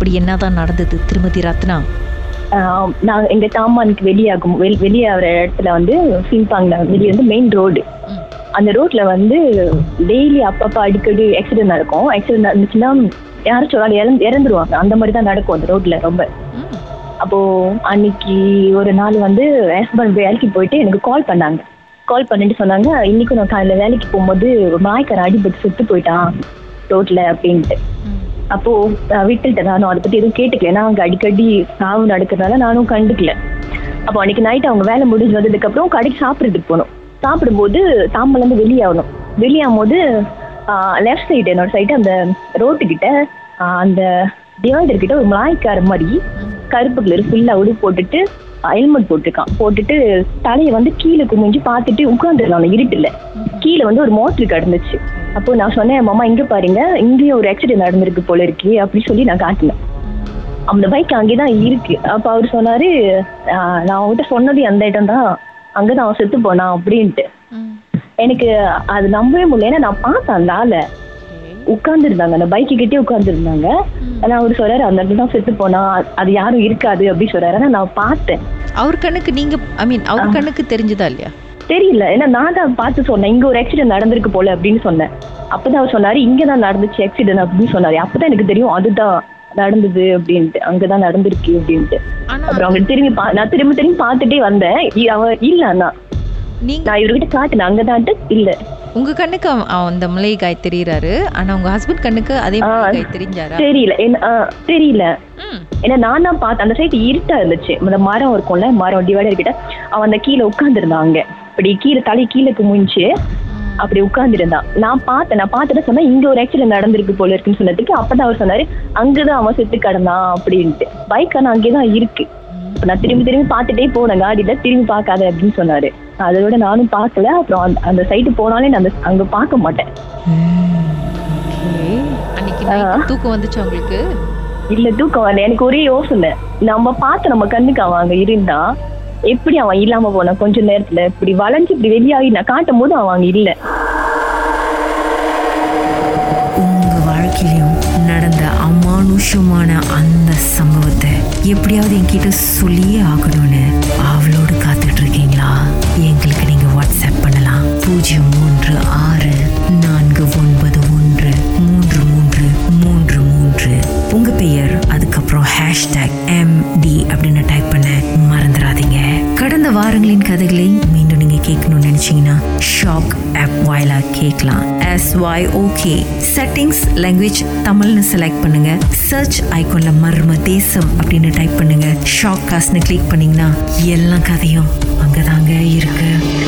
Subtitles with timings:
[0.00, 0.96] அப்படி என்னதான் நடந்தது?
[1.08, 1.74] திருமதி ரத்னா?
[3.08, 5.94] நான் எங்க தாமானுக்கு வெளியாகும் வெளி வெளியாகிற இடத்துல வந்து
[6.28, 7.80] சிம்பாங்ல வெளியே வந்து மெயின் ரோடு
[8.54, 9.38] அந்த ரோட்ல வந்து
[10.10, 12.06] டெய்லி அப்பப்போ அடிக்கடி ஆக்சிடென்ட் நடக்கும்.
[12.14, 12.90] ஆக்சிடென்ட் நடந்துச்சுன்னா
[13.44, 14.74] யாரும் சொல்லாலும் இறந்து இறந்துருவாங்க.
[14.82, 16.22] அந்த மாதிரி தான் நடக்கும் அந்த ரோட்ல ரொம்ப.
[17.24, 17.38] அப்போ
[17.92, 18.36] அன்னைக்கு
[18.80, 19.44] ஒரு நாள் வந்து
[19.78, 21.60] ஹஸ்பண்ட் வேலைக்கு போயிட்டு எனக்கு கால் பண்ணாங்க.
[22.08, 24.48] கால் பண்ணிட்டு சொன்னாங்க இன்னைக்கு நான் காலையில் வேலைக்கு போகும்போது
[24.88, 26.40] மாய்க்காரன் அடிபட்டு செத்து போயிட்டான்
[26.90, 27.78] ரோட்ல அப்படின்ட்டு.
[28.54, 28.72] அப்போ
[29.28, 30.70] விட்டுட்டேன் நானும் அதை பத்தி எதுவும் கேட்டுக்கல.
[30.72, 31.46] ஏன்னா அங்க அடிக்கடி
[31.80, 33.34] சாவு நடக்கிறதுனால நானும் கண்டுக்கல.
[34.06, 36.90] அப்போ அன்னைக்கு நைட் அவங்க வேலை முடிஞ்சு வந்ததுக்கு அப்புறம் கடைக்கு சாப்பிட்றதுக்கு போனோம்.
[37.24, 37.80] சாப்பிடும்போது
[38.16, 39.10] தாம்பல இருந்து வெளியாகணும்.
[39.42, 39.98] வெளியாகும் போது
[41.06, 42.12] லெஃப்ட் சைடு என்னோட சைடு அந்த
[42.62, 43.06] ரோட்டு கிட்ட
[43.82, 44.02] அந்த
[44.64, 46.20] டிவைடர் கிட்ட ஒரு மலாய்க்கார மாதிரி
[46.72, 48.18] கருப்பு கலர் ஃபுல்லா உடு போட்டுட்டு
[48.72, 49.52] ஹெல்மெட் போட்டிருக்கான்.
[49.60, 49.96] போட்டுட்டு
[50.46, 53.08] தலையை வந்து கீழே குமிஞ்சு பார்த்துட்டு உட்காந்துருக்கான் இருட்டுல.
[53.64, 54.98] கீழே வந்து ஒரு மோட்டர் கிடந்துச்சு.
[55.34, 59.36] அப்போ நான் சொன்னேன் மாமா இங்க பாருங்க இங்கேயும் ஒரு ஆக்சிடென்ட் நடந்திருக்கு போல இருக்கு அப்படி சொல்லி நான்
[59.36, 59.80] காட்டினேன்.
[60.64, 61.98] அந்த பைக் அங்கேதான் இருக்கு.
[62.08, 62.88] அப்ப அவர் சொன்னாரு
[63.46, 65.38] "ஆஹ் நான் அவங்ககிட்ட சொன்னது அந்த இடம் தான்.
[65.74, 67.24] அங்கதான் அவன் செத்து போனான் அப்படின்ட்டு.
[68.16, 68.48] எனக்கு
[68.86, 69.68] அது நம்பவே முடியல.
[69.70, 70.80] ஏன்னா நான் பார்த்தேன் அந்த ஆளை.
[71.66, 72.32] உட்கார்ந்துருந்தாங்க.
[72.32, 73.68] அந்த பைக்கு கிட்டே உட்கார்ந்துருந்தாங்க.
[74.22, 77.54] ஆனா அவர் சொல்றாரு அந்த இடத்துல தான் செத்து போனா அது யாரும் இருக்காது அப்படி சொல்றாரு.
[77.54, 78.40] ஆனா நான் பார்த்தேன்.
[78.74, 81.30] அவர் கண்ணுக்கு நீங்க ஐ மீன் அவர் கண்ணுக்கு தெரிஞ்சதா இல்லையா?
[81.70, 82.16] தெரியல.
[82.16, 83.32] ஏன்னா நான் தான் பார்த்து சொன்னேன்.
[83.32, 85.08] இங்க ஒரு ஆக்சிடென்ட் நடந்திருக்கு போல அப்படின்னு சொன்னேன்.
[85.50, 88.02] அப்பதான் அவர் சொன்னாரு இங்க தான் நடந்துச்சு ஆக்சிடென்ட் அப்படின்னு சொன்னாரு.
[88.02, 90.56] அப்பதான் எனக்கு தெரியும் அதுதான் நடந்தது அப்படின்ட்டு.
[90.70, 91.96] அங்கதான் நடந்திருக்கு அப்படின்ட்டு.
[92.26, 95.08] அப்புறம் அவங்க திரும்பி பா- நான் திரும்ப திரும்பி பார்த்துட்டே வந்தேன்.
[95.08, 95.92] அவ இல்ல அண்ணா.
[96.84, 97.72] நான் இவர்கிட்ட காட்டினேன்.
[97.72, 98.56] அங்கதான்ட்டு இல்ல.
[98.94, 101.18] உங்க கண்ணுக்கு அந்த மலை காய் தெரியறாரு.
[101.34, 103.56] ஆனா உங்க ஹஸ்பண்ட் கண்ணுக்கு அதே காய் தெரிஞ்சாரா?
[103.56, 104.50] தெரியல.
[104.66, 105.16] தெரியல.
[105.82, 107.76] ஏன்னா நான் தான் பார்த்தேன் அந்த சைடு இருட்டா இருந்துச்சு.
[107.76, 109.56] அந்த மரம் இருக்கும்ல மரம் டிவைடர் கிட்ட
[109.90, 111.26] அவன் அந்த கீழே உட்கார்ந்துருந்தான் அங்க.
[111.60, 113.14] இப்படி கீழே தலை கீழே குமிஞ்சு
[113.76, 118.20] அப்படி உட்கார்ந்துருந்தான் நான் பார்த்தேன் நான் பார்த்துட்டு சொன்னேன் இங்க ஒரு ஆக்சிடென்ட் நடந்திருக்கு போல இருக்குன்னு சொன்னதுக்கு அப்பதான்
[118.20, 120.82] அவர் சொன்னாரு அங்கதான் அவன் செத்து கிடந்தான் அப்படின்ட்டு.
[121.08, 122.26] பைக் ஆனா அங்கேதான் இருக்கு.
[122.84, 125.90] நான் திரும்பி திரும்பி பார்த்துட்டே போனேன் காடியில திரும்பி பார்க்காத அப்படின்னு சொன்னாரு.
[126.18, 129.86] அதோட நானும் பார்க்கல அப்புறம் அந்த- அந்த சைடு போனாலே நான் அங்க பார்க்க மாட்டேன்.
[133.06, 134.06] தூக்கம் வந்துச்சு உங்களுக்கு?
[134.68, 135.40] இல்ல தூக்கம் வரல.
[135.40, 136.30] எனக்கு ஒரே யோசனை.
[136.60, 138.76] நம்ம பார்த்து நம்ம கண்ணுக்கு அவன் அங்க இருந்தா
[139.22, 140.36] எப்படி அவன் இல்லாம போனான்?
[140.36, 143.56] கொஞ்ச நேரத்துல இப்படி வளைஞ்சு இப்படி வெளியாகி நான் காட்டும் போது அவன் அங்க இல்ல.
[146.56, 147.76] உங்க வாழ்க்கையிலும்
[148.06, 151.10] நடந்த அமானுஷமான அந்த சம்பவத்தை
[151.44, 153.62] எப்படியாவது என்கிட்ட சொல்லியே ஆகணும்னு
[154.10, 155.50] அவளோடு காத்துட்டு இருக்கீங்களா
[155.96, 157.64] எங்களுக்கு நீங்க வாட்ஸ்அப் பண்ணலாம்.
[157.86, 158.76] பூஜ்ஜியம் மூன்று
[159.08, 159.32] ஆறு
[159.86, 162.44] நான்கு ஒன்பது ஒன்று மூன்று மூன்று
[162.84, 163.74] மூன்று மூன்று.
[164.12, 167.69] உங்க பெயர் அதுக்கப்புறம் ஹேஷ்டேக் எம் டி அப்படின்னு டைப்
[169.80, 172.34] வாரங்களின் கதைகளை மீண்டும் நீங்க கேட்கணும்னு நினைச்சீங்கன்னா
[172.70, 174.80] ஷாக் ஆப் வாயிலா கேட்கலாம்.
[174.80, 178.76] எஸ் வாய் ஓகே செட்டிங்ஸ் லாங்குவேஜ் தமிழ்னு செலக்ட் பண்ணுங்க.
[178.90, 181.86] சர்ச் ஐக்கோன்ல மர்ம தேசம் அப்படின்னு டைப் பண்ணுங்க.
[182.22, 183.54] ஷாக் காஸ்ட்னு கிளிக் பண்ணீங்கன்னா
[183.84, 184.66] எல்லா கதையும்
[185.02, 186.39] அங்கதாங்க இருக்கு.